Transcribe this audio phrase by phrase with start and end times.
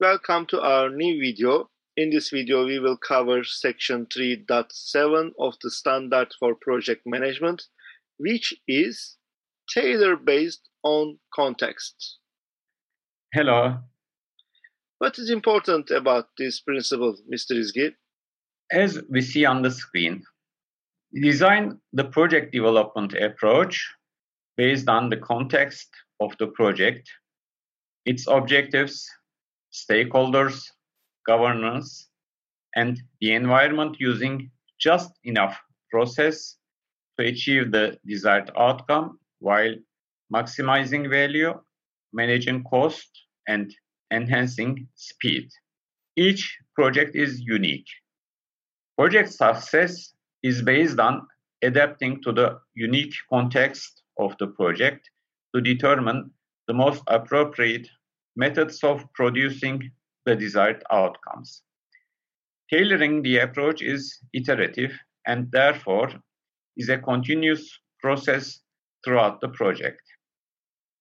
[0.00, 1.68] Welcome to our new video.
[1.98, 7.64] In this video, we will cover section 3.7 of the standard for project management,
[8.16, 9.18] which is
[9.68, 12.16] tailor based on context.
[13.34, 13.76] Hello.
[15.00, 17.52] What is important about this principle, Mr.
[17.52, 17.92] Izgi?
[18.72, 20.22] As we see on the screen,
[21.12, 23.86] design the project development approach
[24.56, 25.90] based on the context
[26.20, 27.06] of the project,
[28.06, 29.06] its objectives,
[29.72, 30.64] stakeholders,
[31.26, 32.08] governance,
[32.76, 35.58] and the environment using just enough
[35.90, 36.56] process
[37.18, 39.74] to achieve the desired outcome while
[40.32, 41.52] maximizing value,
[42.12, 43.08] managing cost,
[43.48, 43.74] and
[44.12, 45.48] enhancing speed.
[46.16, 47.86] Each project is unique.
[48.96, 50.12] Project success
[50.42, 51.26] is based on
[51.62, 55.08] adapting to the unique context of the project
[55.54, 56.30] to determine
[56.68, 57.88] the most appropriate
[58.44, 59.90] methods of producing
[60.24, 61.62] the desired outcomes.
[62.72, 64.92] Tailoring the approach is iterative
[65.26, 66.10] and therefore
[66.76, 67.64] is a continuous
[68.00, 68.60] process
[69.04, 70.02] throughout the project.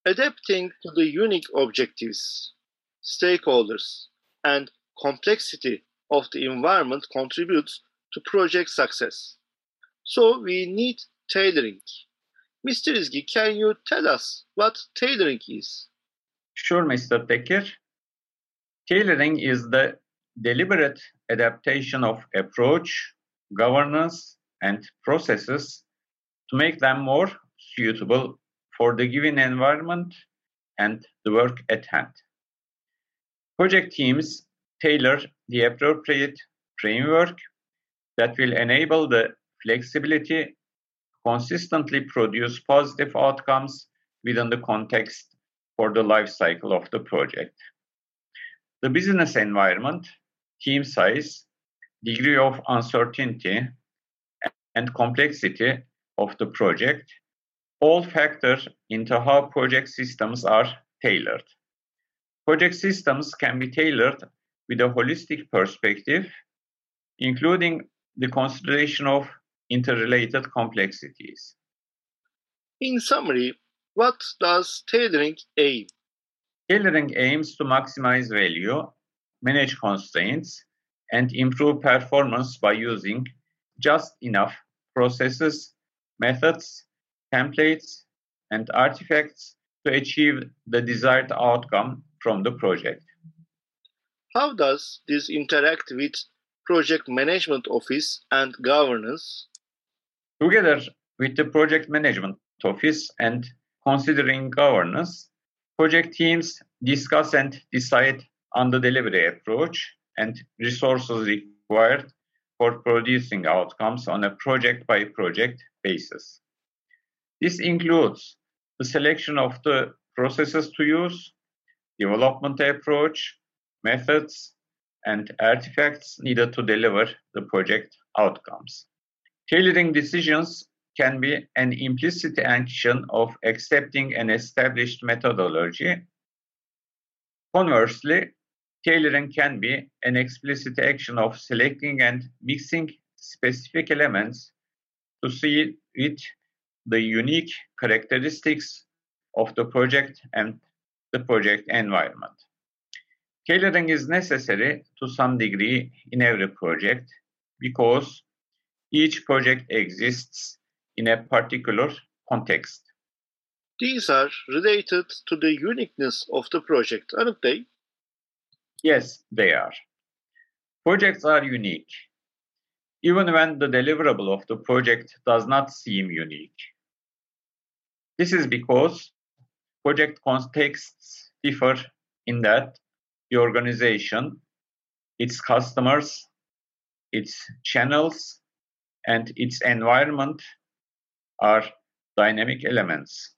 [0.05, 2.53] Adapting to the unique objectives,
[3.03, 4.07] stakeholders,
[4.43, 4.71] and
[5.01, 7.81] complexity of the environment contributes
[8.13, 9.35] to project success.
[10.03, 10.97] So we need
[11.31, 11.81] tailoring.
[12.67, 12.89] Mr.
[12.99, 15.87] Izgi, can you tell us what tailoring is?
[16.61, 17.25] Sure, Mr.
[17.25, 17.65] Tekir.
[18.87, 19.97] Tailoring is the
[20.41, 20.99] deliberate
[21.31, 22.91] adaptation of approach,
[23.57, 25.83] governance, and processes
[26.49, 27.31] to make them more
[27.75, 28.37] suitable
[28.77, 30.13] for the given environment
[30.77, 32.13] and the work at hand.
[33.57, 34.45] Project teams
[34.81, 36.37] tailor the appropriate
[36.79, 37.37] framework
[38.17, 39.29] that will enable the
[39.63, 40.55] flexibility
[41.25, 43.87] consistently produce positive outcomes
[44.23, 45.35] within the context
[45.79, 47.55] for the life cycle of the project.
[48.81, 50.05] The business environment,
[50.61, 51.45] team size,
[52.03, 53.65] degree of uncertainty,
[54.75, 55.77] and complexity
[56.17, 57.09] of the project
[57.79, 58.57] all factor
[58.89, 60.67] into how project systems are
[61.01, 61.47] tailored.
[62.45, 64.21] Project systems can be tailored
[64.67, 66.29] with a holistic perspective,
[67.19, 67.87] including
[68.17, 69.29] the consideration of
[69.69, 71.55] interrelated complexities.
[72.81, 73.53] In summary,
[73.93, 75.87] what does tailoring aim?
[76.69, 78.83] Tailoring aims to maximize value,
[79.41, 80.63] manage constraints,
[81.11, 83.25] and improve performance by using
[83.79, 84.53] just enough
[84.95, 85.73] processes,
[86.19, 86.85] methods,
[87.33, 88.03] templates,
[88.51, 89.55] and artifacts
[89.85, 93.03] to achieve the desired outcome from the project.
[94.35, 96.13] How does this interact with
[96.65, 99.47] project management office and governance?
[100.41, 100.79] Together
[101.17, 103.47] with the project management office and
[103.89, 105.29] considering governance,
[105.79, 108.21] project teams discuss and decide
[108.53, 109.77] on the delivery approach
[110.17, 112.13] and resources required
[112.57, 116.41] for producing outcomes on a project by project basis.
[117.41, 118.37] This includes
[118.77, 121.33] the selection of the processes to use,
[121.97, 123.37] development approach,
[123.83, 124.53] methods,
[125.05, 128.85] and artifacts needed to deliver the project outcomes.
[129.49, 130.68] Tailoring decisions
[130.99, 135.95] can be an implicit action of accepting an established methodology.
[137.55, 138.31] Conversely,
[138.85, 144.51] tailoring can be an explicit action of selecting and mixing specific elements
[145.23, 146.19] to see with
[146.85, 148.85] the unique characteristics
[149.37, 150.59] of the project and
[151.13, 152.33] the project environment.
[153.47, 157.09] Tailoring is necessary to some degree in every project
[157.59, 158.23] because
[158.91, 160.58] each project exists
[160.99, 161.89] in a particular
[162.27, 162.81] context.
[163.79, 167.65] These are related to the uniqueness of the project, aren't they?
[168.83, 169.71] Yes, they are.
[170.85, 171.93] Projects are unique,
[173.01, 176.59] even when the deliverable of the project does not seem unique.
[178.17, 179.11] This is because
[179.85, 181.75] project contexts differ
[182.27, 182.77] in that
[183.31, 184.41] the organization,
[185.17, 186.27] its customers,
[187.13, 188.41] its channels,
[189.07, 190.41] and its environment
[191.41, 191.63] are
[192.17, 193.35] dynamic elements.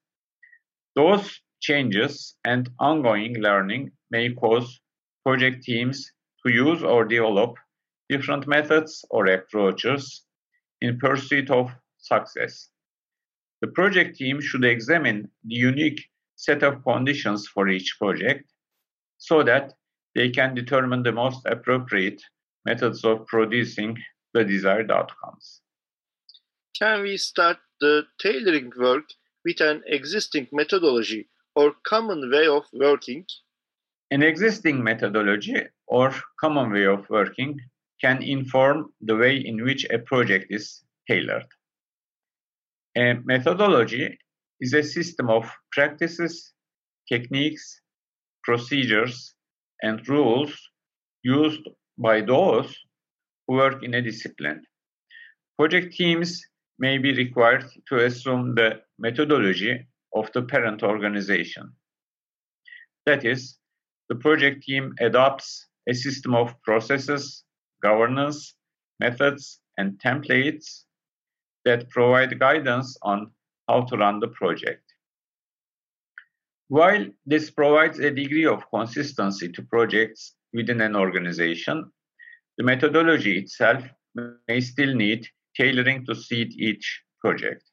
[0.96, 4.82] Those changes and ongoing learning may cause
[5.24, 6.12] project teams
[6.46, 7.56] to use or develop
[8.10, 10.24] different methods or approaches
[10.82, 12.70] in pursuit of success.
[13.62, 16.04] The project team should examine the unique
[16.36, 18.52] set of conditions for each project
[19.20, 19.74] so that
[20.16, 22.22] they can determine the most appropriate
[22.66, 23.98] methods of producing
[24.34, 25.62] the desired outcomes.
[26.78, 29.06] Can we start the tailoring work
[29.44, 33.26] with an existing methodology or common way of working?
[34.12, 37.60] An existing methodology or common way of working
[38.00, 41.48] can inform the way in which a project is tailored.
[42.98, 44.18] A methodology
[44.60, 46.54] is a system of practices,
[47.08, 47.82] techniques,
[48.44, 49.34] procedures,
[49.82, 50.54] and rules
[51.24, 51.68] used
[51.98, 52.76] by those
[53.48, 54.62] who work in a discipline.
[55.58, 56.42] Project teams
[56.82, 59.86] may be required to assume the methodology
[60.16, 61.72] of the parent organization.
[63.06, 63.60] That is,
[64.10, 67.44] the project team adopts a system of processes,
[67.84, 68.56] governance,
[69.00, 70.84] methods, and templates
[71.66, 73.32] that provide guidance on
[73.68, 74.84] how to run the project.
[76.68, 81.92] While this provides a degree of consistency to projects within an organization,
[82.58, 83.84] the methodology itself
[84.48, 87.64] may still need tailoring to suit each project.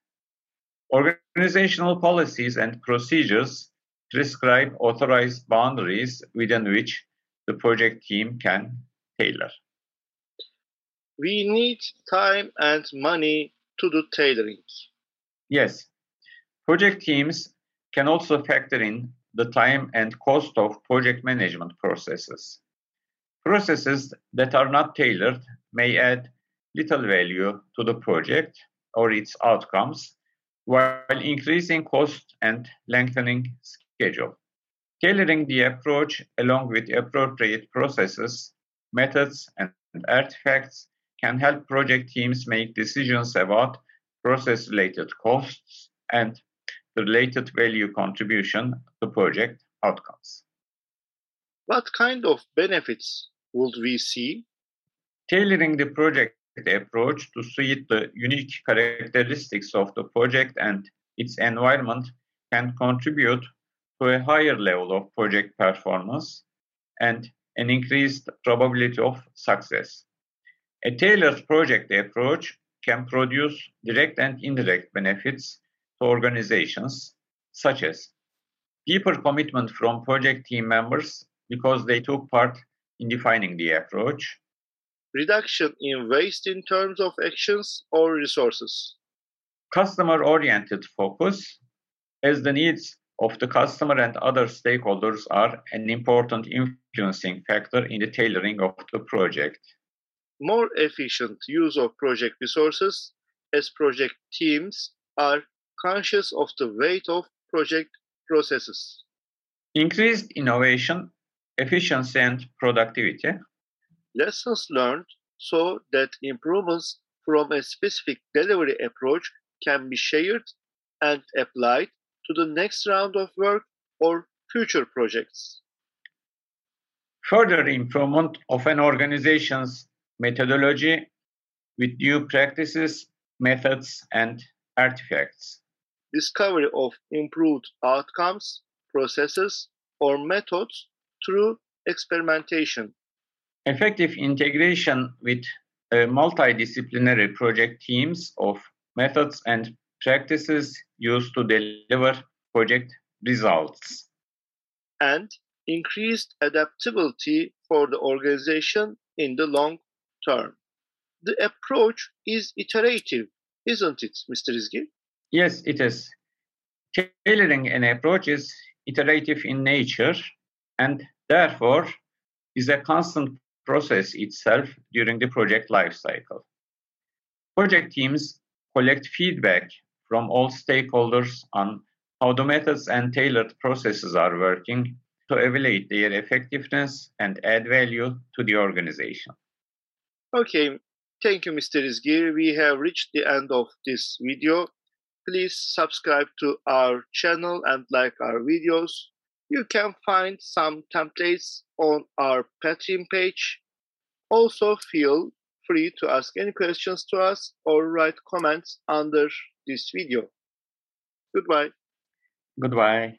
[0.93, 3.71] Organizational policies and procedures
[4.11, 7.05] prescribe authorized boundaries within which
[7.47, 8.79] the project team can
[9.19, 9.51] tailor.
[11.19, 11.81] We need
[12.11, 14.63] time and money to do tailoring.
[15.49, 15.87] Yes,
[16.67, 17.53] project teams
[17.93, 22.61] can also factor in the time and cost of project management processes.
[23.45, 25.41] Processes that are not tailored
[25.73, 26.31] may add
[26.79, 28.57] little value to the project
[28.95, 30.15] or its outcomes
[30.65, 34.39] while increasing cost and lengthening schedule.
[35.03, 38.53] Tailoring the approach along with appropriate processes,
[38.93, 39.73] methods, and
[40.09, 40.89] artifacts
[41.21, 43.79] can help project teams make decisions about
[44.23, 46.41] process related costs and
[46.97, 50.45] the related value contribution to project outcomes.
[51.67, 54.45] What kind of benefits would we see?
[55.31, 62.11] Tailoring the project approach to suit the unique characteristics of the project and its environment
[62.53, 63.45] can contribute
[64.01, 66.45] to a higher level of project performance
[67.01, 70.05] and an increased probability of success.
[70.85, 75.59] A tailored project approach can produce direct and indirect benefits
[76.01, 77.15] to organizations,
[77.53, 78.09] such as
[78.87, 82.57] deeper commitment from project team members because they took part
[83.01, 84.39] in defining the approach,
[85.15, 88.97] reduction in waste in terms of actions or resources,
[89.73, 91.59] customer oriented focus,
[92.23, 98.01] as the needs of the customer and other stakeholders are an important influencing factor in
[98.01, 99.59] the tailoring of the project.
[100.41, 103.13] More efficient use of project resources
[103.53, 105.43] as project teams are
[105.85, 107.91] conscious of the weight of project
[108.29, 109.03] processes.
[109.75, 111.11] Increased innovation,
[111.57, 113.31] efficiency, and productivity.
[114.19, 115.07] Lessons learned
[115.39, 119.31] so that improvements from a specific delivery approach
[119.63, 120.43] can be shared
[121.01, 121.89] and applied
[122.27, 123.63] to the next round of work
[124.01, 125.61] or future projects.
[127.29, 129.89] Further improvement of an organization's
[130.19, 131.07] methodology
[131.79, 133.07] with new practices,
[133.39, 134.43] methods, and
[134.77, 135.61] artifacts.
[136.13, 138.63] Discovery of improved outcomes,
[138.93, 139.69] processes,
[140.01, 140.89] or methods
[141.25, 142.95] through experimentation.
[143.69, 145.45] Effective integration with
[145.93, 148.57] multidisciplinary project teams of
[148.97, 152.19] methods and practices used to deliver
[152.55, 152.91] project
[153.27, 154.09] results.
[155.01, 155.31] And
[155.67, 159.79] increased adaptability for the organization in the long
[160.27, 160.57] term.
[161.23, 163.27] The approach is iterative,
[163.67, 164.51] isn't it, Mr.
[164.57, 164.85] Izgi?
[165.31, 166.09] Yes, it is.
[167.27, 168.51] Tailoring an approach is
[168.87, 170.15] iterative in nature
[170.79, 171.87] and therefore
[172.57, 176.41] is a constant process itself during the project lifecycle.
[177.57, 178.41] Project teams
[178.75, 179.69] collect feedback
[180.09, 181.83] from all stakeholders on
[182.21, 184.97] how the methods and tailored processes are working
[185.31, 189.35] to evaluate their effectiveness and add value to the organization.
[190.35, 190.79] Okay,
[191.23, 191.79] thank you, Mr.
[191.91, 192.35] Izgi.
[192.35, 194.67] We have reached the end of this video.
[195.29, 198.93] Please subscribe to our channel and like our videos.
[199.51, 203.61] You can find some templates on our Patreon page.
[204.31, 205.31] Also, feel
[205.67, 209.29] free to ask any questions to us or write comments under
[209.67, 210.29] this video.
[211.35, 211.69] Goodbye.
[212.61, 213.19] Goodbye.